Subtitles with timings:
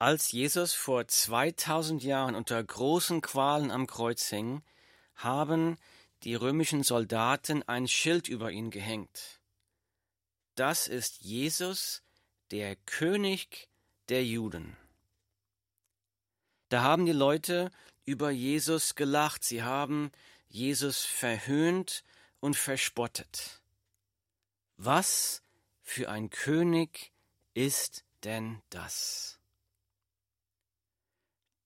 [0.00, 4.62] Als Jesus vor 2000 Jahren unter großen Qualen am Kreuz hing,
[5.14, 5.76] haben
[6.22, 9.40] die römischen Soldaten ein Schild über ihn gehängt.
[10.54, 12.02] Das ist Jesus,
[12.50, 13.68] der König
[14.08, 14.74] der Juden.
[16.70, 17.70] Da haben die Leute
[18.06, 20.12] über Jesus gelacht, sie haben
[20.48, 22.04] Jesus verhöhnt
[22.40, 23.60] und verspottet.
[24.78, 25.42] Was
[25.82, 27.12] für ein König
[27.52, 29.39] ist denn das?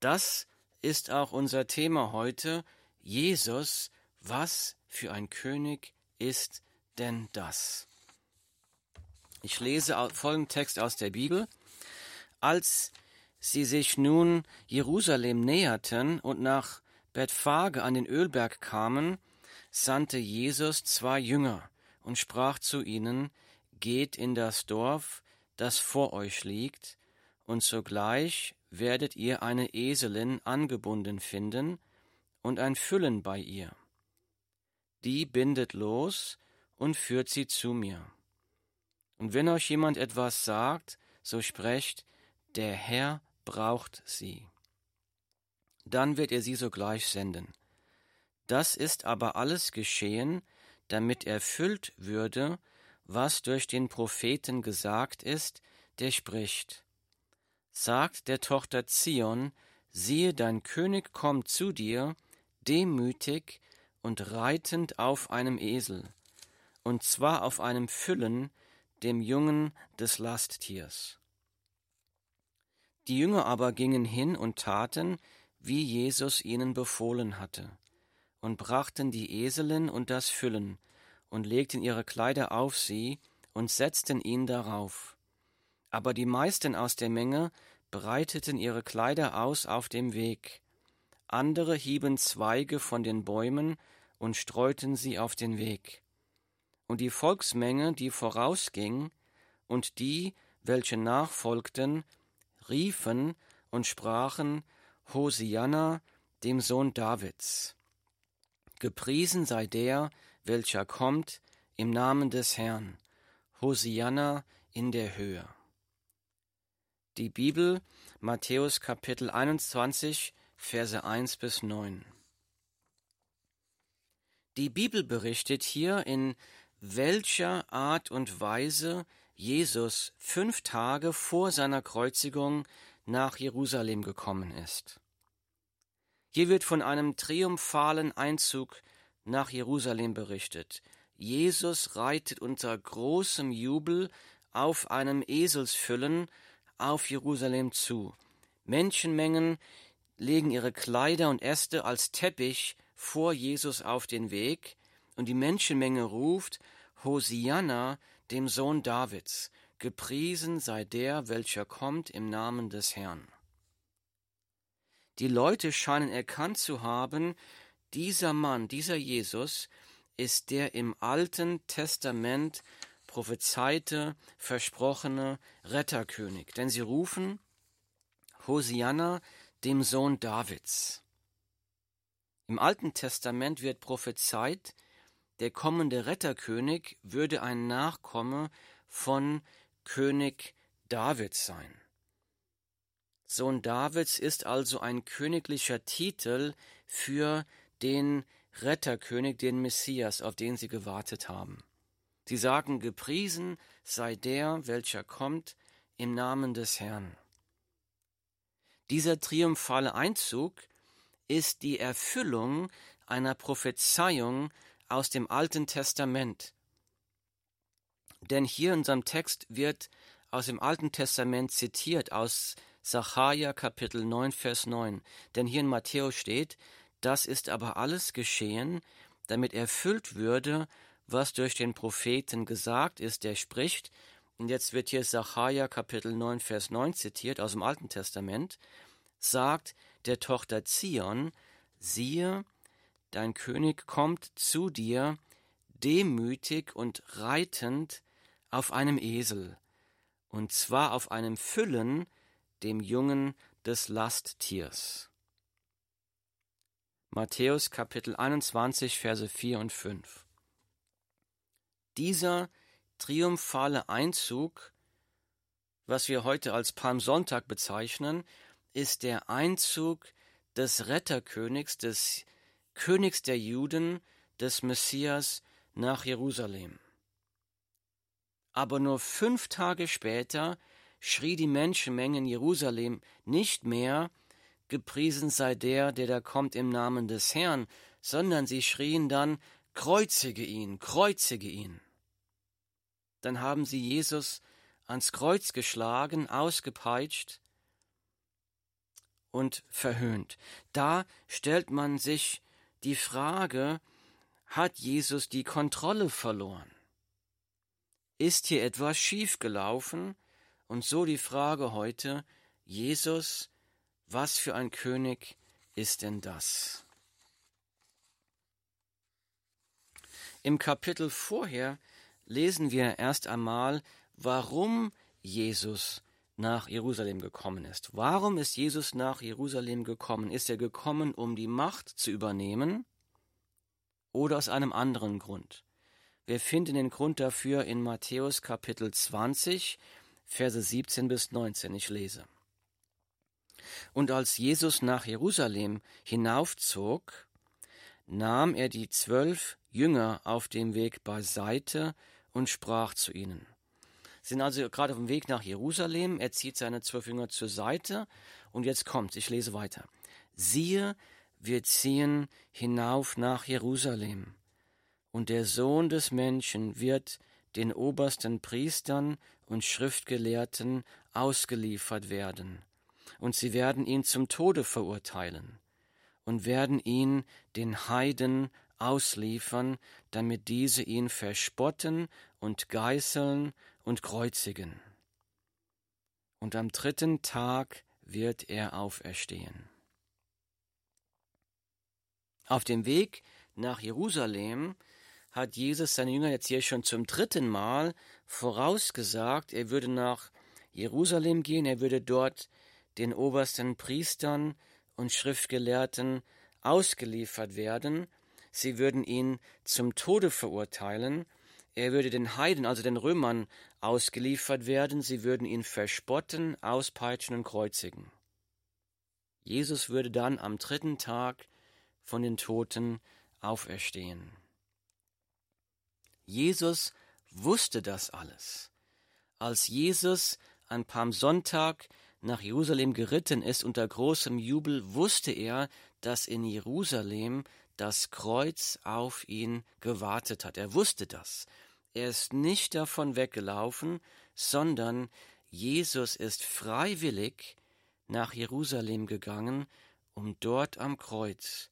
[0.05, 0.47] Das
[0.83, 2.63] ist auch unser Thema heute.
[3.01, 6.61] Jesus, was für ein König ist
[6.99, 7.89] denn das?
[9.41, 11.49] Ich lese folgenden Text aus der Bibel.
[12.39, 12.93] Als
[13.41, 16.83] sie sich nun Jerusalem näherten und nach
[17.15, 19.17] Bethphage an den Ölberg kamen,
[19.71, 21.71] sandte Jesus zwei Jünger
[22.03, 23.31] und sprach zu ihnen,
[23.81, 25.23] Geht in das Dorf,
[25.57, 26.99] das vor euch liegt,
[27.47, 31.79] und sogleich werdet ihr eine Eselin angebunden finden
[32.43, 33.75] und ein Füllen bei ihr.
[35.05, 36.39] Die bindet los
[36.77, 38.05] und führt sie zu mir.
[39.19, 42.07] Und wenn euch jemand etwas sagt, so sprecht,
[42.57, 44.47] der Herr braucht sie.
[45.85, 47.53] Dann wird er sie sogleich senden.
[48.47, 50.43] Das ist aber alles geschehen,
[50.89, 52.59] damit erfüllt würde,
[53.05, 55.61] was durch den Propheten gesagt ist,
[55.99, 56.84] der spricht
[57.77, 59.53] sagt der Tochter Zion,
[59.91, 62.15] siehe, dein König kommt zu dir,
[62.63, 63.61] demütig
[64.01, 66.09] und reitend auf einem Esel,
[66.85, 68.51] und zwar auf einem Füllen,
[69.03, 71.19] dem Jungen des Lasttiers.
[73.09, 75.19] Die Jünger aber gingen hin und taten,
[75.59, 77.77] wie Jesus ihnen befohlen hatte,
[78.41, 80.79] und brachten die Eselin und das Füllen,
[81.29, 83.19] und legten ihre Kleider auf sie,
[83.53, 85.14] und setzten ihn darauf.
[85.95, 87.53] Aber die meisten aus der Menge
[87.93, 90.61] breiteten ihre Kleider aus auf dem Weg.
[91.29, 93.77] Andere hieben Zweige von den Bäumen
[94.19, 96.03] und streuten sie auf den Weg.
[96.89, 99.13] Und die Volksmenge, die vorausging,
[99.69, 100.35] und die,
[100.65, 102.03] welche nachfolgten,
[102.69, 103.37] riefen
[103.71, 104.65] und sprachen
[105.13, 106.03] Hosianna,
[106.43, 107.77] dem Sohn Davids.
[108.81, 110.11] Gepriesen sei der,
[110.43, 111.41] welcher kommt,
[111.77, 112.99] im Namen des Herrn.
[113.61, 115.49] Hosianna in der Höhe.
[117.17, 117.81] Die Bibel,
[118.19, 122.05] Matthäus Kapitel 21, Verse 1 bis 9.
[124.57, 126.35] Die Bibel berichtet hier, in
[126.81, 132.67] welcher Art und Weise Jesus fünf Tage vor seiner Kreuzigung
[133.05, 134.99] nach Jerusalem gekommen ist.
[136.31, 138.83] Hier wird von einem triumphalen Einzug
[139.23, 140.83] nach Jerusalem berichtet.
[141.15, 144.11] Jesus reitet unter großem Jubel
[144.51, 146.29] auf einem Eselsfüllen
[146.79, 148.15] auf Jerusalem zu.
[148.65, 149.59] Menschenmengen
[150.17, 154.77] legen ihre Kleider und Äste als Teppich vor Jesus auf den Weg,
[155.17, 156.59] und die Menschenmenge ruft
[157.05, 157.99] Hosianna,
[158.31, 163.29] dem Sohn Davids, gepriesen sei der, welcher kommt im Namen des Herrn.
[165.19, 167.35] Die Leute scheinen erkannt zu haben,
[167.93, 169.69] dieser Mann, dieser Jesus,
[170.17, 172.63] ist der im Alten Testament
[173.15, 176.53] prophezeite, versprochene Retterkönig.
[176.57, 177.39] Denn sie rufen
[178.49, 179.21] Hosianna,
[179.63, 181.05] dem Sohn Davids.
[182.49, 184.75] Im Alten Testament wird prophezeit,
[185.39, 188.51] der kommende Retterkönig würde ein Nachkomme
[188.89, 189.43] von
[189.85, 190.57] König
[190.89, 191.81] Davids sein.
[193.27, 196.55] Sohn Davids ist also ein königlicher Titel
[196.85, 197.47] für
[197.81, 198.25] den
[198.61, 201.63] Retterkönig, den Messias, auf den sie gewartet haben.
[202.27, 205.57] Sie sagen, gepriesen sei der, welcher kommt
[205.97, 207.17] im Namen des Herrn.
[208.91, 210.55] Dieser triumphale Einzug
[211.29, 212.71] ist die Erfüllung
[213.07, 214.53] einer Prophezeiung
[214.89, 216.53] aus dem Alten Testament.
[218.31, 219.91] Denn hier in unserem Text wird
[220.31, 225.03] aus dem Alten Testament zitiert aus Sacharja Kapitel 9 Vers 9.
[225.35, 226.57] Denn hier in Matthäus steht,
[227.01, 228.81] das ist aber alles geschehen,
[229.27, 230.69] damit erfüllt würde,
[231.07, 233.91] was durch den Propheten gesagt ist, der spricht,
[234.37, 238.59] und jetzt wird hier Sacharja Kapitel 9, Vers 9 zitiert aus dem Alten Testament,
[239.19, 239.75] sagt
[240.07, 241.33] der Tochter Zion,
[241.79, 242.45] siehe,
[243.11, 245.19] dein König kommt zu dir,
[245.69, 248.03] demütig und reitend
[248.51, 249.57] auf einem Esel,
[250.29, 252.07] und zwar auf einem Füllen,
[252.63, 253.35] dem Jungen
[253.65, 255.11] des Lasttiers.
[257.11, 260.24] Matthäus Kapitel 21, Verse 4 und 5.
[261.97, 262.51] Dieser
[262.99, 264.75] triumphale Einzug
[265.87, 268.25] was wir heute als Palmsonntag bezeichnen,
[268.73, 270.07] ist der Einzug
[270.57, 272.25] des Retterkönigs, des
[272.75, 274.01] Königs der Juden,
[274.41, 275.43] des Messias
[275.75, 276.79] nach Jerusalem.
[278.53, 280.59] Aber nur fünf Tage später
[281.01, 284.11] schrie die Menschenmenge in Jerusalem nicht mehr,
[284.69, 287.67] gepriesen sei der, der da kommt im Namen des Herrn,
[288.01, 289.39] sondern sie schrien dann,
[289.75, 291.81] kreuzige ihn, kreuzige ihn.
[293.21, 294.41] Dann haben sie Jesus
[294.87, 297.41] ans Kreuz geschlagen, ausgepeitscht
[299.31, 300.39] und verhöhnt.
[300.73, 302.43] Da stellt man sich
[302.85, 303.81] die Frage,
[304.47, 306.71] hat Jesus die Kontrolle verloren?
[308.19, 310.17] Ist hier etwas schiefgelaufen?
[310.67, 312.25] Und so die Frage heute,
[312.65, 313.51] Jesus,
[314.07, 315.37] was für ein König
[315.75, 316.84] ist denn das?
[320.45, 321.79] Im Kapitel vorher
[322.27, 323.83] lesen wir erst einmal,
[324.15, 324.93] warum
[325.23, 326.03] Jesus
[326.37, 327.97] nach Jerusalem gekommen ist.
[327.97, 330.31] Warum ist Jesus nach Jerusalem gekommen?
[330.31, 332.85] Ist er gekommen, um die Macht zu übernehmen
[334.13, 335.65] oder aus einem anderen Grund?
[336.27, 339.79] Wir finden den Grund dafür in Matthäus Kapitel 20,
[340.27, 341.75] Verse 17 bis 19.
[341.75, 342.27] Ich lese.
[343.95, 347.27] Und als Jesus nach Jerusalem hinaufzog,
[348.07, 351.95] nahm er die zwölf Jünger auf dem Weg beiseite
[352.33, 353.47] und sprach zu ihnen.
[354.23, 356.19] Sind also gerade auf dem Weg nach Jerusalem.
[356.19, 358.07] Er zieht seine zwölf Jünger zur Seite.
[358.53, 359.85] Und jetzt kommt, ich lese weiter.
[360.35, 360.97] Siehe,
[361.41, 364.35] wir ziehen hinauf nach Jerusalem.
[365.13, 367.19] Und der Sohn des Menschen wird
[367.57, 369.17] den obersten Priestern
[369.47, 372.63] und Schriftgelehrten ausgeliefert werden,
[373.21, 375.61] und sie werden ihn zum Tode verurteilen
[376.25, 377.25] und werden ihn
[377.57, 379.79] den Heiden ausliefern,
[380.11, 382.09] damit diese ihn verspotten
[382.41, 384.81] und geißeln und kreuzigen.
[386.39, 389.69] Und am dritten Tag wird er auferstehen.
[392.47, 393.23] Auf dem Weg
[393.55, 394.75] nach Jerusalem
[395.31, 397.95] hat Jesus seine Jünger jetzt hier schon zum dritten Mal
[398.27, 400.31] vorausgesagt, er würde nach
[400.73, 402.49] Jerusalem gehen, er würde dort
[402.99, 404.55] den obersten Priestern
[404.97, 406.23] und Schriftgelehrten
[406.61, 408.07] ausgeliefert werden,
[408.51, 411.27] sie würden ihn zum Tode verurteilen
[411.75, 413.49] er würde den Heiden, also den Römern,
[413.81, 418.11] ausgeliefert werden, sie würden ihn verspotten, auspeitschen und kreuzigen.
[419.43, 421.49] Jesus würde dann am dritten Tag
[422.03, 423.01] von den Toten
[423.41, 424.31] auferstehen.
[426.27, 426.95] Jesus
[427.31, 428.71] wusste das alles.
[429.39, 430.39] Als Jesus
[430.69, 431.89] an Palmsonntag
[432.25, 435.69] nach Jerusalem geritten ist unter großem Jubel, wusste er,
[436.01, 437.45] dass in Jerusalem
[437.77, 440.57] das Kreuz auf ihn gewartet hat.
[440.57, 441.47] Er wusste das.
[441.93, 444.01] Er ist nicht davon weggelaufen,
[444.35, 445.11] sondern
[445.51, 447.57] Jesus ist freiwillig
[448.09, 449.67] nach Jerusalem gegangen,
[450.15, 451.71] um dort am Kreuz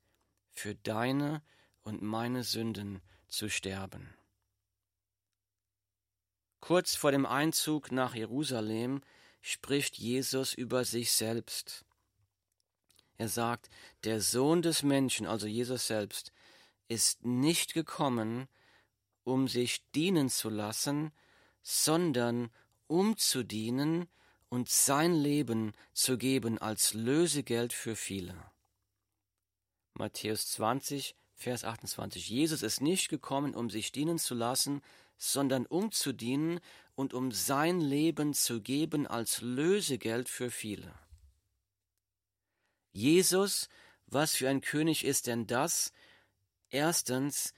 [0.51, 1.43] für deine
[1.83, 4.15] und meine Sünden zu sterben.
[6.61, 9.01] Kurz vor dem Einzug nach Jerusalem
[9.43, 11.85] spricht Jesus über sich selbst.
[13.19, 13.69] Er sagt,
[14.05, 16.33] der Sohn des Menschen, also Jesus selbst,
[16.89, 18.49] ist nicht gekommen,
[19.25, 21.13] um sich dienen zu lassen,
[21.63, 22.51] sondern
[22.87, 24.09] um zu dienen
[24.49, 28.37] und sein Leben zu geben als Lösegeld für viele.
[29.95, 32.29] Matthäus 20, Vers 28.
[32.29, 34.83] Jesus ist nicht gekommen, um sich dienen zu lassen,
[35.23, 36.61] sondern um zu dienen
[36.97, 40.93] und um sein Leben zu geben als Lösegeld für viele.
[42.93, 43.69] Jesus,
[44.07, 45.93] was für ein König ist denn das?
[46.71, 47.55] Erstens,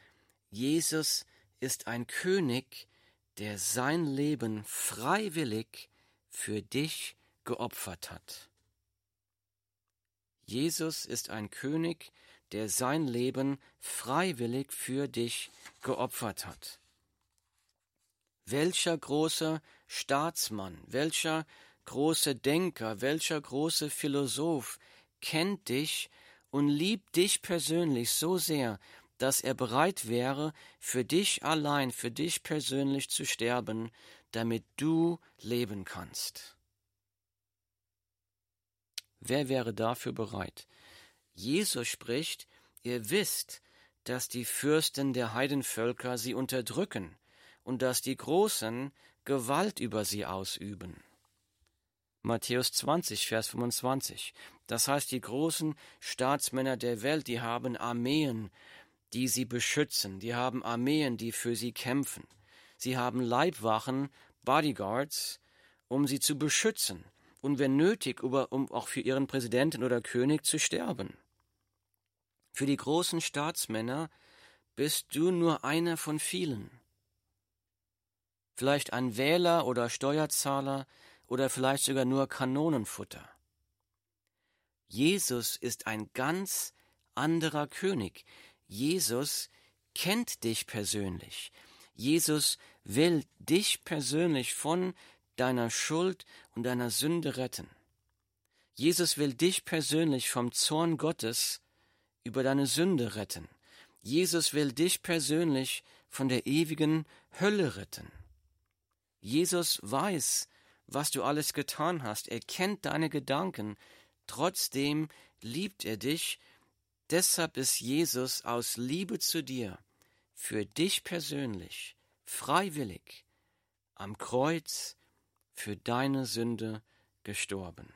[0.50, 1.24] Jesus
[1.58, 2.86] ist ein König,
[3.38, 5.88] der sein Leben freiwillig
[6.28, 8.50] für dich geopfert hat.
[10.44, 12.12] Jesus ist ein König,
[12.52, 16.78] der sein Leben freiwillig für dich geopfert hat.
[18.46, 21.46] Welcher große Staatsmann, welcher
[21.86, 24.78] große Denker, welcher große Philosoph
[25.22, 26.10] kennt dich
[26.50, 28.78] und liebt dich persönlich so sehr,
[29.16, 33.90] dass er bereit wäre, für dich allein, für dich persönlich zu sterben,
[34.32, 36.56] damit du leben kannst.
[39.20, 40.66] Wer wäre dafür bereit?
[41.32, 42.46] Jesus spricht,
[42.82, 43.62] ihr wisst,
[44.04, 47.16] dass die Fürsten der Heidenvölker sie unterdrücken
[47.64, 48.92] und dass die Großen
[49.24, 51.02] Gewalt über sie ausüben.
[52.22, 54.32] Matthäus 20, Vers 25.
[54.66, 58.50] Das heißt, die großen Staatsmänner der Welt, die haben Armeen
[59.14, 62.26] die sie beschützen, die haben Armeen, die für sie kämpfen.
[62.76, 64.10] Sie haben Leibwachen,
[64.42, 65.40] Bodyguards,
[65.88, 67.04] um sie zu beschützen
[67.40, 71.16] und wenn nötig, um auch für ihren Präsidenten oder König zu sterben.
[72.52, 74.10] Für die großen Staatsmänner
[74.74, 76.70] bist du nur einer von vielen.
[78.54, 80.86] Vielleicht ein Wähler oder Steuerzahler
[81.26, 83.28] oder vielleicht sogar nur Kanonenfutter.
[84.86, 86.72] Jesus ist ein ganz
[87.14, 88.24] anderer König.
[88.66, 89.50] Jesus
[89.94, 91.52] kennt dich persönlich.
[91.94, 94.94] Jesus will dich persönlich von
[95.36, 97.68] deiner Schuld und deiner Sünde retten.
[98.74, 101.60] Jesus will dich persönlich vom Zorn Gottes
[102.24, 103.48] über deine Sünde retten.
[104.02, 107.06] Jesus will dich persönlich von der ewigen
[107.40, 108.10] Hölle retten.
[109.24, 110.48] Jesus weiß,
[110.86, 112.28] was du alles getan hast.
[112.28, 113.78] Er kennt deine Gedanken.
[114.26, 115.08] Trotzdem
[115.40, 116.38] liebt er dich.
[117.08, 119.78] Deshalb ist Jesus aus Liebe zu dir,
[120.34, 123.24] für dich persönlich, freiwillig,
[123.94, 124.94] am Kreuz
[125.54, 126.82] für deine Sünde
[127.22, 127.88] gestorben.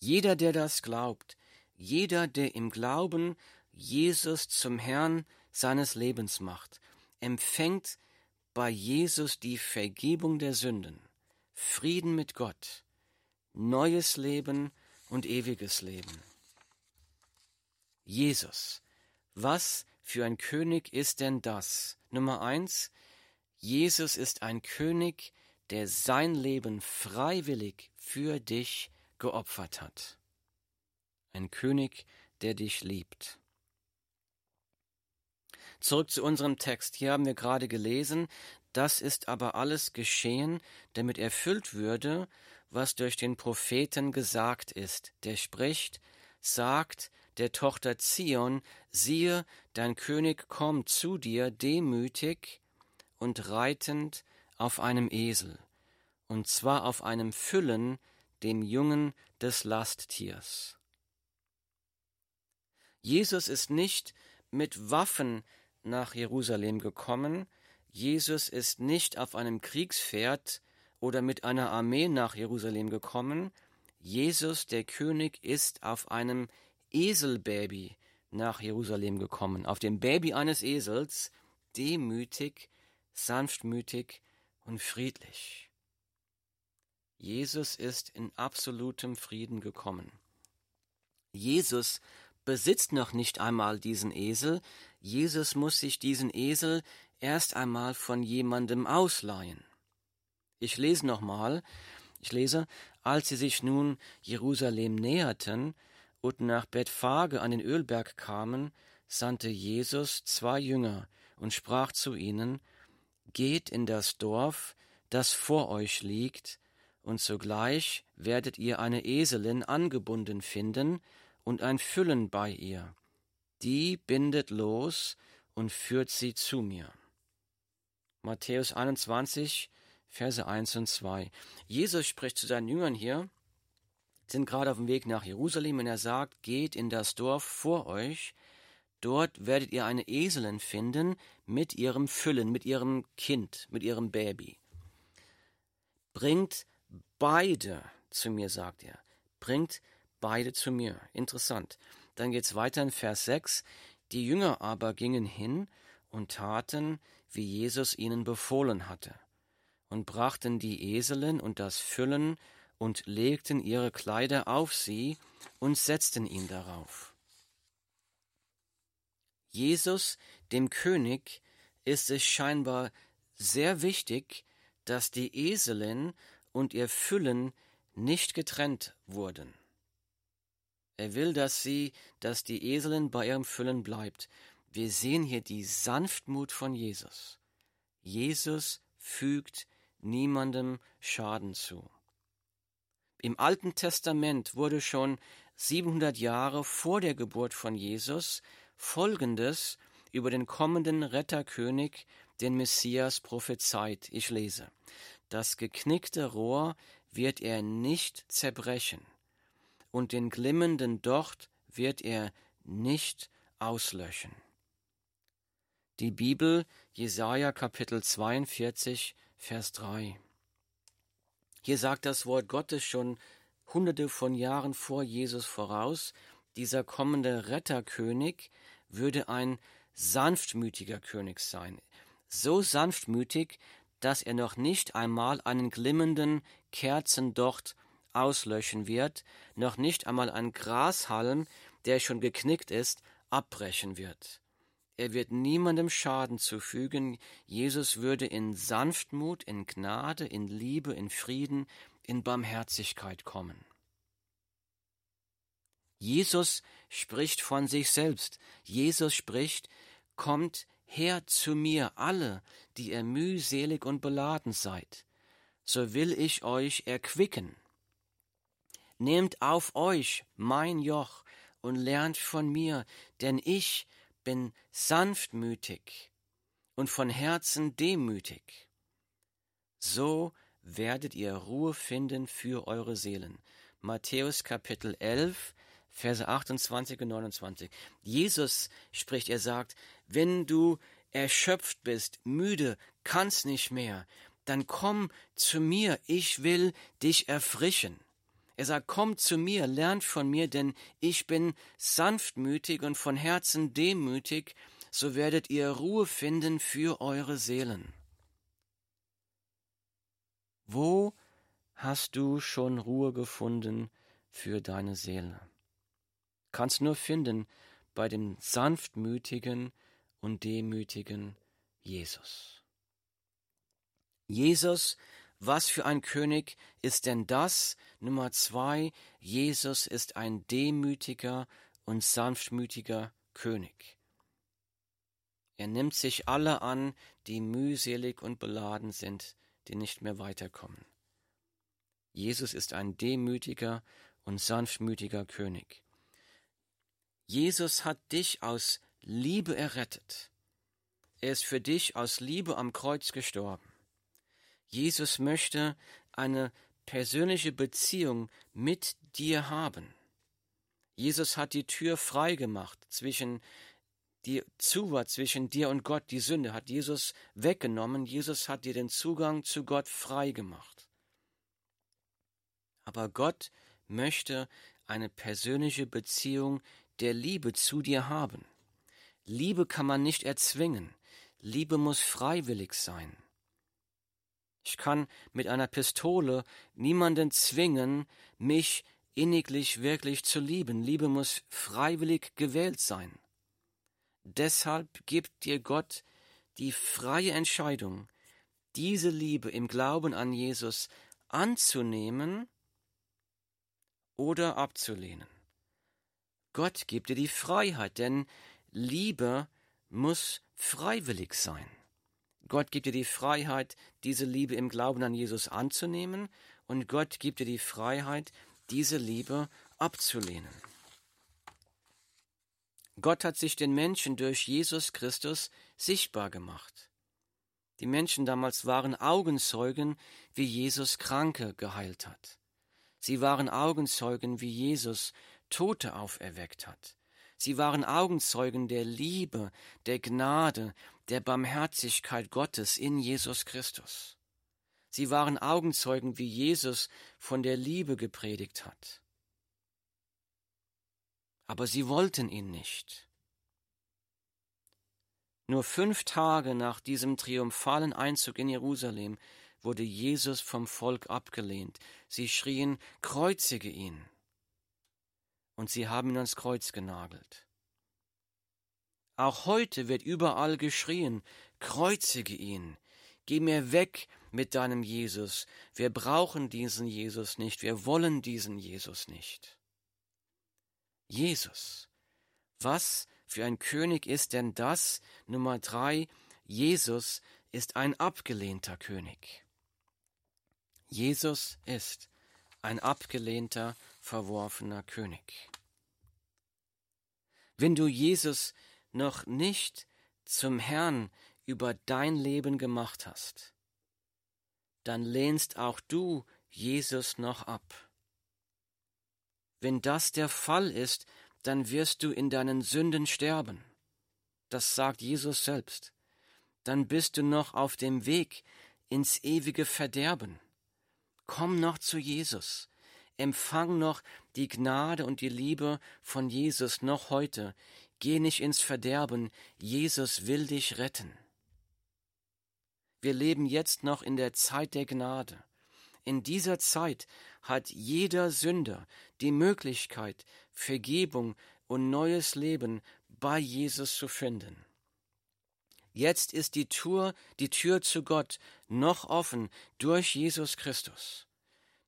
[0.00, 1.36] Jeder, der das glaubt,
[1.76, 3.36] jeder, der im Glauben
[3.70, 6.80] Jesus zum Herrn seines Lebens macht,
[7.20, 7.96] empfängt
[8.54, 11.00] bei Jesus die Vergebung der Sünden,
[11.54, 12.84] Frieden mit Gott,
[13.52, 14.72] neues Leben
[15.08, 16.22] und ewiges Leben.
[18.04, 18.82] Jesus,
[19.34, 21.98] was für ein König ist denn das?
[22.10, 22.90] Nummer eins,
[23.58, 25.32] Jesus ist ein König,
[25.70, 30.18] der sein Leben freiwillig für dich geopfert hat.
[31.32, 32.06] Ein König,
[32.40, 33.39] der dich liebt.
[35.80, 36.94] Zurück zu unserem Text.
[36.96, 38.28] Hier haben wir gerade gelesen,
[38.72, 40.60] das ist aber alles geschehen,
[40.92, 42.28] damit erfüllt würde,
[42.70, 46.00] was durch den Propheten gesagt ist, der spricht,
[46.40, 52.60] sagt der Tochter Zion, siehe, dein König kommt zu dir demütig
[53.18, 54.24] und reitend
[54.56, 55.58] auf einem Esel,
[56.28, 57.98] und zwar auf einem Füllen,
[58.42, 60.78] dem Jungen des Lasttiers.
[63.02, 64.14] Jesus ist nicht
[64.50, 65.42] mit Waffen
[65.82, 67.46] nach Jerusalem gekommen,
[67.88, 70.62] Jesus ist nicht auf einem Kriegspferd
[71.00, 73.50] oder mit einer Armee nach Jerusalem gekommen,
[73.98, 76.48] Jesus der König ist auf einem
[76.90, 77.96] Eselbaby
[78.30, 81.32] nach Jerusalem gekommen, auf dem Baby eines Esels,
[81.76, 82.70] demütig
[83.12, 84.22] sanftmütig
[84.64, 85.70] und friedlich.
[87.18, 90.10] Jesus ist in absolutem Frieden gekommen.
[91.32, 92.00] Jesus
[92.44, 94.60] besitzt noch nicht einmal diesen Esel,
[95.00, 96.82] Jesus muss sich diesen Esel
[97.20, 99.64] erst einmal von jemandem ausleihen.
[100.58, 101.62] Ich lese nochmal,
[102.20, 102.66] ich lese,
[103.02, 105.74] als sie sich nun Jerusalem näherten
[106.20, 108.72] und nach Bethphage an den Ölberg kamen,
[109.06, 112.60] sandte Jesus zwei Jünger und sprach zu ihnen,
[113.32, 114.76] Geht in das Dorf,
[115.08, 116.58] das vor euch liegt,
[117.02, 121.00] und sogleich werdet ihr eine Eselin angebunden finden
[121.44, 122.94] und ein Füllen bei ihr.
[123.62, 125.16] Die bindet los
[125.54, 126.92] und führt sie zu mir.
[128.22, 129.70] Matthäus 21,
[130.08, 131.30] Verse 1 und 2.
[131.66, 133.28] Jesus spricht zu seinen Jüngern hier,
[134.26, 137.86] sind gerade auf dem Weg nach Jerusalem und er sagt, geht in das Dorf vor
[137.86, 138.34] euch,
[139.00, 141.16] Dort werdet ihr eine Eselin finden
[141.46, 144.58] mit ihrem Füllen, mit ihrem Kind, mit ihrem Baby.
[146.12, 146.66] Bringt
[147.18, 148.98] beide zu mir, sagt er.
[149.38, 149.80] Bringt
[150.20, 151.00] beide zu mir.
[151.12, 151.78] Interessant.
[152.14, 153.64] Dann geht's weiter in Vers 6.
[154.12, 155.68] Die Jünger aber gingen hin
[156.10, 157.00] und taten,
[157.30, 159.14] wie Jesus ihnen befohlen hatte,
[159.88, 162.36] und brachten die Eselin und das Füllen
[162.78, 165.16] und legten ihre Kleider auf sie
[165.58, 167.14] und setzten ihn darauf.
[169.50, 170.18] Jesus,
[170.52, 171.42] dem König,
[171.84, 172.90] ist es scheinbar
[173.34, 174.44] sehr wichtig,
[174.84, 176.12] dass die Eselin
[176.52, 177.52] und ihr Füllen
[177.94, 179.54] nicht getrennt wurden.
[181.00, 184.28] Er will, dass sie, dass die Eselin bei ihrem Füllen bleibt.
[184.70, 187.38] Wir sehen hier die Sanftmut von Jesus.
[188.02, 189.66] Jesus fügt
[190.00, 191.88] niemandem Schaden zu.
[193.22, 195.18] Im Alten Testament wurde schon
[195.56, 198.42] 700 Jahre vor der Geburt von Jesus
[198.76, 199.78] Folgendes
[200.12, 202.06] über den kommenden Retterkönig,
[202.42, 204.10] den Messias, prophezeit.
[204.12, 204.70] Ich lese.
[205.30, 206.76] Das geknickte Rohr
[207.10, 209.00] wird er nicht zerbrechen,
[209.90, 212.32] und den glimmenden Docht wird er
[212.64, 214.34] nicht auslöschen.
[215.98, 220.18] Die Bibel, Jesaja Kapitel 42, Vers 3.
[221.62, 223.18] Hier sagt das Wort Gottes schon
[223.66, 226.12] hunderte von Jahren vor Jesus voraus,
[226.56, 228.50] dieser kommende Retterkönig
[228.88, 229.58] würde ein
[229.92, 231.80] sanftmütiger König sein.
[232.28, 233.58] So sanftmütig,
[234.00, 236.42] dass er noch nicht einmal einen glimmenden
[236.72, 237.76] Kerzendocht
[238.12, 239.24] auslöschen wird,
[239.54, 241.46] noch nicht einmal ein Grashalm,
[241.84, 244.40] der schon geknickt ist, abbrechen wird.
[244.96, 247.18] Er wird niemandem Schaden zufügen.
[247.46, 251.66] Jesus würde in Sanftmut, in Gnade, in Liebe, in Frieden,
[252.02, 253.64] in Barmherzigkeit kommen.
[255.98, 258.38] Jesus spricht von sich selbst.
[258.62, 259.68] Jesus spricht,
[260.16, 262.42] kommt her zu mir alle,
[262.76, 265.06] die ihr mühselig und beladen seid,
[265.64, 267.54] so will ich euch erquicken.
[269.00, 271.24] Nehmt auf euch mein Joch
[271.62, 272.84] und lernt von mir,
[273.22, 273.86] denn ich
[274.24, 276.12] bin sanftmütig
[276.74, 278.68] und von Herzen demütig.
[279.78, 283.38] So werdet ihr Ruhe finden für eure Seelen.
[283.80, 285.54] Matthäus Kapitel 11,
[285.88, 287.70] Verse 28 und 29.
[288.02, 289.76] Jesus spricht, er sagt,
[290.08, 290.76] wenn du
[291.10, 294.06] erschöpft bist, müde, kannst nicht mehr,
[294.44, 297.98] dann komm zu mir, ich will dich erfrischen.
[298.60, 303.72] Er sagt, kommt zu mir, lernt von mir, denn ich bin sanftmütig und von Herzen
[303.72, 304.54] demütig,
[304.90, 307.94] so werdet ihr Ruhe finden für eure Seelen.
[310.66, 311.14] Wo
[311.74, 313.88] hast du schon Ruhe gefunden
[314.28, 315.40] für deine Seele?
[316.52, 317.46] Kannst nur finden
[317.94, 319.72] bei dem sanftmütigen
[320.20, 321.34] und demütigen
[321.82, 322.62] Jesus.
[324.26, 324.98] Jesus
[325.40, 327.76] was für ein König ist denn das?
[327.98, 331.48] Nummer zwei, Jesus ist ein demütiger
[331.86, 333.96] und sanftmütiger König.
[335.56, 336.94] Er nimmt sich alle an,
[337.26, 339.34] die mühselig und beladen sind,
[339.68, 340.84] die nicht mehr weiterkommen.
[342.12, 343.82] Jesus ist ein demütiger
[344.24, 345.82] und sanftmütiger König.
[347.26, 350.30] Jesus hat dich aus Liebe errettet.
[351.20, 353.69] Er ist für dich aus Liebe am Kreuz gestorben.
[354.70, 355.76] Jesus möchte
[356.12, 356.52] eine
[356.86, 359.94] persönliche Beziehung mit dir haben.
[360.96, 363.40] Jesus hat die Tür frei gemacht zwischen
[364.26, 368.04] die zu war zwischen dir und Gott, die Sünde hat Jesus weggenommen.
[368.04, 370.88] Jesus hat dir den Zugang zu Gott frei gemacht.
[372.84, 373.50] Aber Gott
[373.88, 374.48] möchte
[374.86, 376.60] eine persönliche Beziehung
[377.00, 378.44] der Liebe zu dir haben.
[379.24, 380.94] Liebe kann man nicht erzwingen.
[381.40, 383.16] Liebe muss freiwillig sein.
[384.62, 386.44] Ich kann mit einer Pistole
[386.74, 388.06] niemanden zwingen,
[388.38, 390.82] mich inniglich wirklich zu lieben.
[390.82, 393.18] Liebe muss freiwillig gewählt sein.
[394.24, 396.04] Deshalb gibt dir Gott
[396.58, 398.08] die freie Entscheidung,
[398.76, 400.88] diese Liebe im Glauben an Jesus
[401.28, 402.48] anzunehmen
[404.16, 405.26] oder abzulehnen.
[406.52, 408.26] Gott gibt dir die Freiheit, denn
[408.70, 409.48] Liebe
[409.88, 411.66] muss freiwillig sein.
[412.50, 416.28] Gott gibt dir die Freiheit, diese Liebe im Glauben an Jesus anzunehmen
[416.66, 418.32] und Gott gibt dir die Freiheit,
[418.70, 420.50] diese Liebe abzulehnen.
[423.00, 426.90] Gott hat sich den Menschen durch Jesus Christus sichtbar gemacht.
[427.78, 429.96] Die Menschen damals waren Augenzeugen,
[430.34, 432.40] wie Jesus Kranke geheilt hat.
[432.98, 435.12] Sie waren Augenzeugen, wie Jesus
[435.50, 436.96] Tote auferweckt hat.
[437.42, 439.50] Sie waren Augenzeugen der Liebe,
[439.86, 440.74] der Gnade,
[441.10, 444.16] der Barmherzigkeit Gottes in Jesus Christus.
[444.90, 449.02] Sie waren Augenzeugen, wie Jesus von der Liebe gepredigt hat.
[451.46, 453.08] Aber sie wollten ihn nicht.
[455.46, 459.18] Nur fünf Tage nach diesem triumphalen Einzug in Jerusalem
[459.62, 461.78] wurde Jesus vom Volk abgelehnt.
[462.08, 464.08] Sie schrien, kreuzige ihn
[465.56, 467.46] und sie haben ihn ans Kreuz genagelt.
[469.20, 471.22] Auch heute wird überall geschrien,
[471.58, 472.78] kreuzige ihn,
[473.26, 479.08] geh mir weg mit deinem Jesus, wir brauchen diesen Jesus nicht, wir wollen diesen Jesus
[479.08, 479.58] nicht.
[481.06, 481.90] Jesus,
[482.60, 485.02] was für ein König ist denn das?
[485.26, 486.08] Nummer drei,
[486.46, 487.20] Jesus
[487.52, 489.44] ist ein abgelehnter König.
[490.88, 492.08] Jesus ist
[492.62, 495.50] ein abgelehnter, verworfener König.
[497.58, 498.54] Wenn du Jesus
[498.92, 499.86] noch nicht
[500.24, 501.10] zum Herrn
[501.46, 503.54] über dein Leben gemacht hast,
[504.84, 507.90] dann lehnst auch du Jesus noch ab.
[509.60, 511.06] Wenn das der Fall ist,
[511.42, 513.64] dann wirst du in deinen Sünden sterben.
[514.48, 515.92] Das sagt Jesus selbst.
[516.64, 518.42] Dann bist du noch auf dem Weg
[518.88, 520.40] ins ewige Verderben.
[521.26, 522.70] Komm noch zu Jesus
[523.20, 524.02] empfang noch
[524.34, 527.54] die Gnade und die Liebe von Jesus noch heute.
[528.00, 531.16] Geh nicht ins Verderben, Jesus will dich retten.
[533.02, 535.42] Wir leben jetzt noch in der Zeit der Gnade.
[536.04, 537.06] In dieser Zeit
[537.42, 538.86] hat jeder Sünder
[539.20, 541.36] die Möglichkeit, Vergebung
[541.66, 544.64] und neues Leben bei Jesus zu finden.
[545.92, 551.26] Jetzt ist die Tür, die Tür zu Gott noch offen durch Jesus Christus.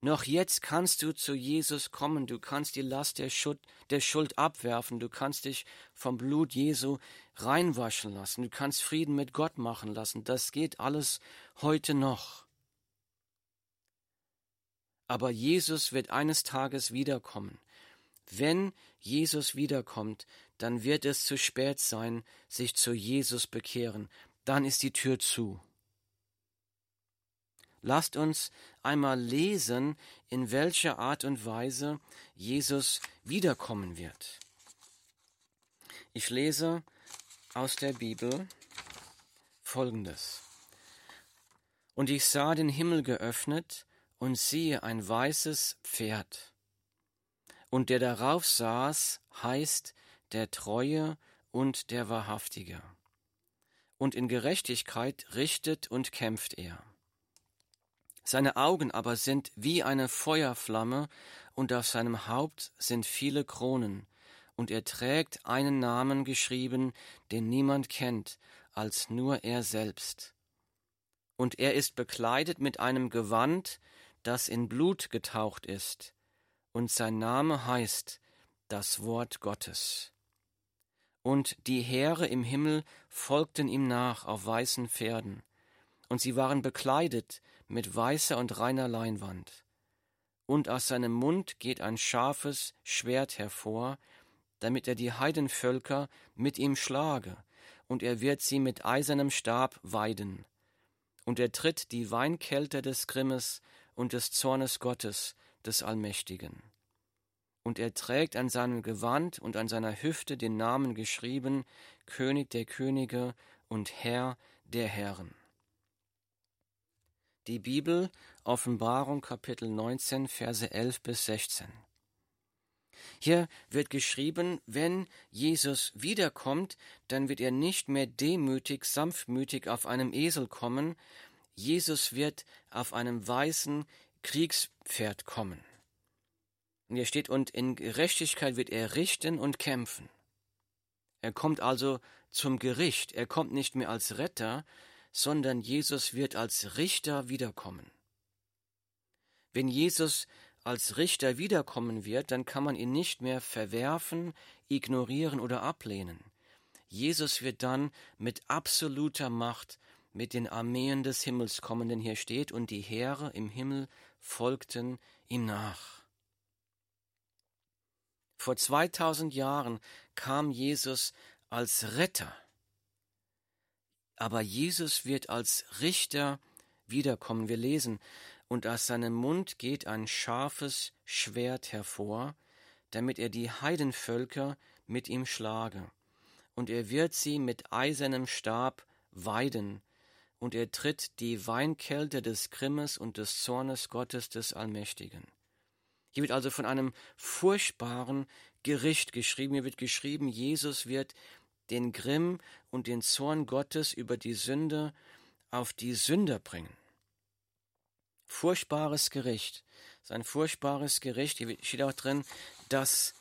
[0.05, 3.61] Noch jetzt kannst du zu Jesus kommen, du kannst die Last der Schuld,
[3.91, 6.99] der Schuld abwerfen, du kannst dich vom Blut Jesu
[7.37, 11.21] reinwaschen lassen, du kannst Frieden mit Gott machen lassen, das geht alles
[11.61, 12.47] heute noch.
[15.07, 17.61] Aber Jesus wird eines Tages wiederkommen.
[18.29, 20.27] Wenn Jesus wiederkommt,
[20.59, 24.09] dann wird es zu spät sein, sich zu Jesus bekehren,
[24.45, 25.61] dann ist die Tür zu.
[27.83, 28.51] Lasst uns
[28.83, 29.97] einmal lesen,
[30.29, 32.01] in welcher Art und Weise
[32.35, 34.39] Jesus wiederkommen wird.
[36.13, 36.83] Ich lese
[37.55, 38.49] aus der Bibel
[39.63, 40.43] Folgendes.
[41.95, 43.87] Und ich sah den Himmel geöffnet,
[44.23, 46.53] und siehe ein weißes Pferd.
[47.71, 49.95] Und der darauf saß, heißt
[50.31, 51.19] der Treue
[51.51, 52.81] und der Wahrhaftige.
[53.99, 56.85] Und in Gerechtigkeit richtet und kämpft er.
[58.25, 61.09] Seine Augen aber sind wie eine Feuerflamme,
[61.55, 64.07] und auf seinem Haupt sind viele Kronen,
[64.55, 66.93] und er trägt einen Namen geschrieben,
[67.31, 68.39] den niemand kennt,
[68.73, 70.35] als nur er selbst.
[71.37, 73.81] Und er ist bekleidet mit einem Gewand,
[74.23, 76.15] das in Blut getaucht ist,
[76.73, 78.21] und sein Name heißt
[78.69, 80.13] das Wort Gottes.
[81.23, 85.43] Und die Heere im Himmel folgten ihm nach auf weißen Pferden,
[86.13, 89.65] und sie waren bekleidet mit weißer und reiner Leinwand.
[90.45, 93.97] Und aus seinem Mund geht ein scharfes Schwert hervor,
[94.61, 97.43] damit er die Heidenvölker mit ihm schlage,
[97.87, 100.45] und er wird sie mit eisernem Stab weiden.
[101.25, 103.63] Und er tritt die Weinkälte des Grimmes
[103.95, 106.63] und des Zornes Gottes, des Allmächtigen.
[107.63, 111.65] Und er trägt an seinem Gewand und an seiner Hüfte den Namen geschrieben,
[112.05, 113.35] König der Könige
[113.69, 115.35] und Herr der Herren.
[117.49, 118.09] Die Bibel,
[118.45, 121.67] Offenbarung Kapitel 19, Verse 11 bis 16.
[123.19, 126.77] Hier wird geschrieben, wenn Jesus wiederkommt,
[127.09, 130.95] dann wird er nicht mehr demütig, sanftmütig auf einem Esel kommen,
[131.57, 133.87] Jesus wird auf einem weißen
[134.23, 135.65] Kriegspferd kommen.
[136.89, 140.09] Und hier steht, und in Gerechtigkeit wird er richten und kämpfen.
[141.23, 141.99] Er kommt also
[142.31, 143.13] zum Gericht.
[143.13, 144.65] Er kommt nicht mehr als Retter,
[145.13, 147.91] sondern Jesus wird als Richter wiederkommen.
[149.53, 150.27] Wenn Jesus
[150.65, 154.33] als Richter wiederkommen wird, dann kann man ihn nicht mehr verwerfen,
[154.69, 156.19] ignorieren oder ablehnen.
[156.89, 159.79] Jesus wird dann mit absoluter Macht
[160.13, 163.89] mit den Armeen des Himmels kommen, denn hier steht, und die Heere im Himmel
[164.21, 164.99] folgten
[165.29, 166.03] ihm nach.
[168.37, 169.81] Vor 2000 Jahren
[170.15, 171.13] kam Jesus
[171.49, 172.35] als Retter,
[174.17, 176.39] aber Jesus wird als Richter
[176.87, 177.49] wiederkommen.
[177.49, 177.99] Wir lesen,
[178.49, 182.35] und aus seinem Mund geht ein scharfes Schwert hervor,
[182.91, 185.91] damit er die Heidenvölker mit ihm schlage,
[186.55, 189.81] und er wird sie mit eisernem Stab weiden,
[190.39, 195.23] und er tritt die Weinkälte des Grimmes und des Zornes Gottes des Allmächtigen.
[196.11, 198.27] Hier wird also von einem furchtbaren
[198.63, 199.55] Gericht geschrieben.
[199.55, 201.15] Hier wird geschrieben, Jesus wird
[201.73, 202.39] den Grimm
[202.71, 204.93] und den Zorn Gottes über die Sünde
[205.51, 206.77] auf die Sünder bringen.
[208.27, 209.65] Furchtbares Gericht.
[210.01, 211.39] Das ist ein furchtbares Gericht.
[211.39, 212.25] Hier steht auch drin,
[212.69, 213.15] dass,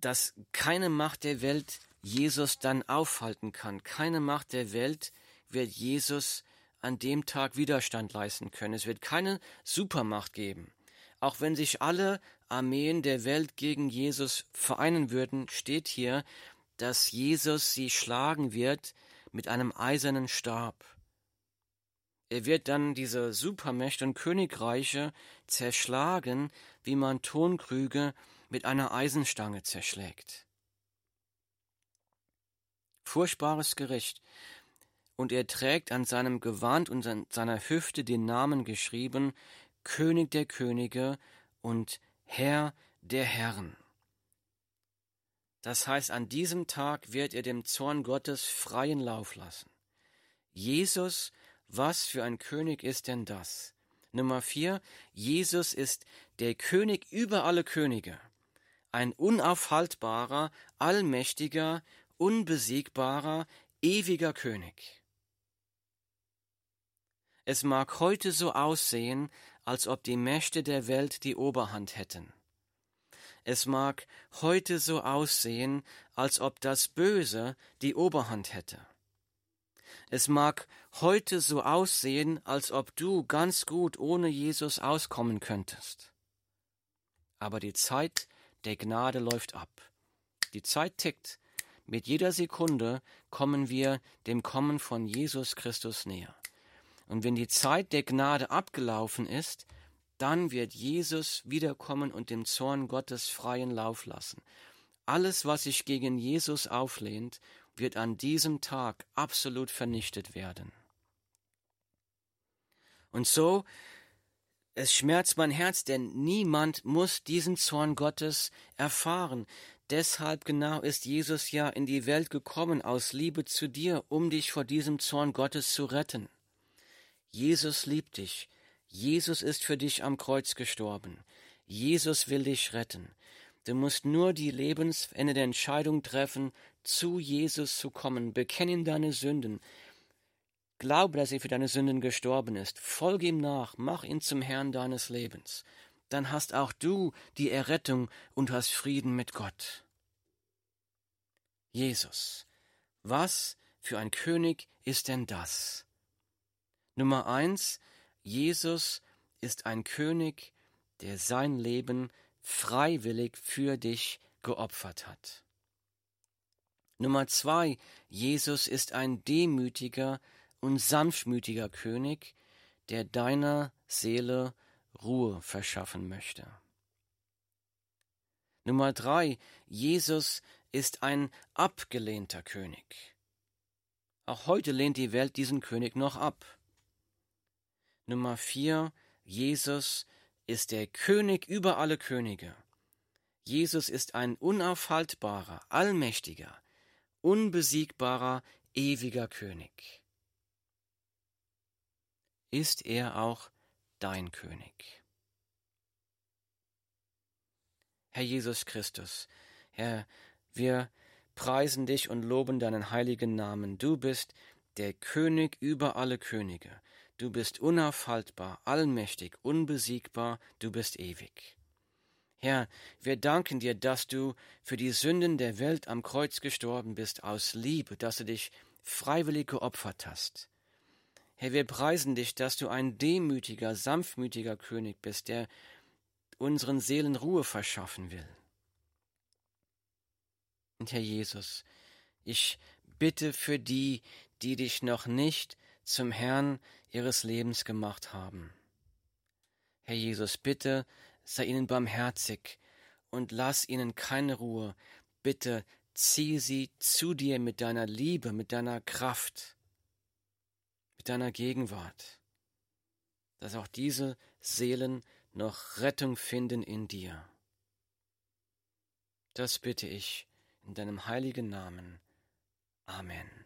[0.00, 3.82] dass keine Macht der Welt Jesus dann aufhalten kann.
[3.82, 5.12] Keine Macht der Welt
[5.48, 6.44] wird Jesus
[6.80, 8.74] an dem Tag Widerstand leisten können.
[8.74, 10.72] Es wird keine Supermacht geben.
[11.20, 12.20] Auch wenn sich alle
[12.54, 16.24] Armeen der Welt gegen Jesus vereinen würden, steht hier,
[16.76, 18.94] dass Jesus sie schlagen wird
[19.32, 20.84] mit einem eisernen Stab.
[22.30, 25.12] Er wird dann diese Supermächte und Königreiche
[25.46, 26.50] zerschlagen,
[26.82, 28.14] wie man Tonkrüge
[28.48, 30.46] mit einer Eisenstange zerschlägt
[33.14, 34.20] furchtbares Gericht.
[35.14, 39.32] Und er trägt an seinem Gewand und an seiner Hüfte den Namen geschrieben,
[39.84, 41.18] König der Könige
[41.60, 43.76] und Herr der Herren.
[45.62, 49.70] Das heißt, an diesem Tag wird er dem Zorn Gottes freien Lauf lassen.
[50.52, 51.32] Jesus,
[51.68, 53.74] was für ein König ist denn das?
[54.12, 54.80] Nummer vier,
[55.12, 56.04] Jesus ist
[56.38, 58.20] der König über alle Könige,
[58.92, 61.82] ein unaufhaltbarer, allmächtiger
[62.16, 63.46] unbesiegbarer,
[63.82, 65.02] ewiger König.
[67.44, 69.30] Es mag heute so aussehen,
[69.64, 72.32] als ob die Mächte der Welt die Oberhand hätten.
[73.44, 74.06] Es mag
[74.40, 75.82] heute so aussehen,
[76.14, 78.86] als ob das Böse die Oberhand hätte.
[80.10, 80.66] Es mag
[81.00, 86.12] heute so aussehen, als ob du ganz gut ohne Jesus auskommen könntest.
[87.38, 88.28] Aber die Zeit
[88.64, 89.70] der Gnade läuft ab.
[90.54, 91.38] Die Zeit tickt.
[91.86, 96.34] Mit jeder Sekunde kommen wir dem Kommen von Jesus Christus näher.
[97.06, 99.66] Und wenn die Zeit der Gnade abgelaufen ist,
[100.18, 104.42] dann wird Jesus wiederkommen und dem Zorn Gottes freien Lauf lassen.
[105.06, 107.40] Alles, was sich gegen Jesus auflehnt,
[107.76, 110.72] wird an diesem Tag absolut vernichtet werden.
[113.10, 113.64] Und so,
[114.74, 119.46] es schmerzt mein Herz, denn niemand muss diesen Zorn Gottes erfahren.
[119.90, 124.50] Deshalb genau ist Jesus ja in die Welt gekommen aus Liebe zu dir, um dich
[124.50, 126.28] vor diesem Zorn Gottes zu retten.
[127.34, 128.48] Jesus liebt dich.
[128.86, 131.18] Jesus ist für dich am Kreuz gestorben.
[131.66, 133.12] Jesus will dich retten.
[133.64, 136.52] Du musst nur die lebensende Entscheidung treffen,
[136.84, 138.34] zu Jesus zu kommen.
[138.34, 139.60] Bekenne ihm deine Sünden.
[140.78, 142.78] Glaube, dass er für deine Sünden gestorben ist.
[142.78, 143.74] Folge ihm nach.
[143.78, 145.64] Mach ihn zum Herrn deines Lebens.
[146.10, 149.82] Dann hast auch du die Errettung und hast Frieden mit Gott.
[151.72, 152.46] Jesus.
[153.02, 155.83] Was für ein König ist denn das?
[156.96, 157.80] Nummer eins,
[158.22, 159.02] Jesus
[159.40, 160.52] ist ein König,
[161.00, 165.42] der sein Leben freiwillig für dich geopfert hat.
[166.98, 167.78] Nummer zwei,
[168.08, 170.20] Jesus ist ein demütiger
[170.60, 172.36] und sanftmütiger König,
[172.88, 174.54] der deiner Seele
[175.02, 176.46] Ruhe verschaffen möchte.
[178.64, 180.40] Nummer drei, Jesus
[180.72, 183.14] ist ein abgelehnter König.
[184.26, 186.46] Auch heute lehnt die Welt diesen König noch ab.
[188.06, 188.92] Nummer vier,
[189.24, 190.06] Jesus
[190.46, 192.54] ist der König über alle Könige.
[193.44, 196.62] Jesus ist ein unaufhaltbarer, allmächtiger,
[197.20, 198.42] unbesiegbarer,
[198.74, 200.02] ewiger König.
[202.50, 203.50] Ist er auch
[203.98, 205.02] dein König?
[208.10, 209.28] Herr Jesus Christus,
[209.70, 210.06] Herr,
[210.52, 210.90] wir
[211.34, 213.76] preisen dich und loben deinen heiligen Namen.
[213.76, 214.34] Du bist
[214.76, 216.80] der König über alle Könige.
[217.16, 221.56] Du bist unaufhaltbar, allmächtig, unbesiegbar, du bist ewig.
[222.40, 222.68] Herr,
[223.00, 227.54] wir danken dir, dass du für die Sünden der Welt am Kreuz gestorben bist aus
[227.54, 228.50] Liebe, dass du dich
[228.82, 230.48] freiwillig geopfert hast.
[231.36, 235.48] Herr, wir preisen dich, dass du ein demütiger, sanftmütiger König bist, der
[236.38, 238.28] unseren Seelen Ruhe verschaffen will.
[240.78, 241.64] Und Herr Jesus,
[242.24, 242.58] ich
[242.98, 244.02] bitte für die,
[244.42, 246.58] die dich noch nicht zum Herrn
[246.90, 248.52] ihres Lebens gemacht haben.
[249.82, 250.86] Herr Jesus, bitte
[251.24, 252.58] sei ihnen barmherzig
[253.10, 254.74] und lass ihnen keine Ruhe.
[255.22, 259.56] Bitte zieh sie zu dir mit deiner Liebe, mit deiner Kraft,
[260.96, 262.18] mit deiner Gegenwart,
[263.40, 267.28] dass auch diese Seelen noch Rettung finden in dir.
[269.34, 270.26] Das bitte ich
[270.62, 272.00] in deinem heiligen Namen.
[272.86, 273.43] Amen.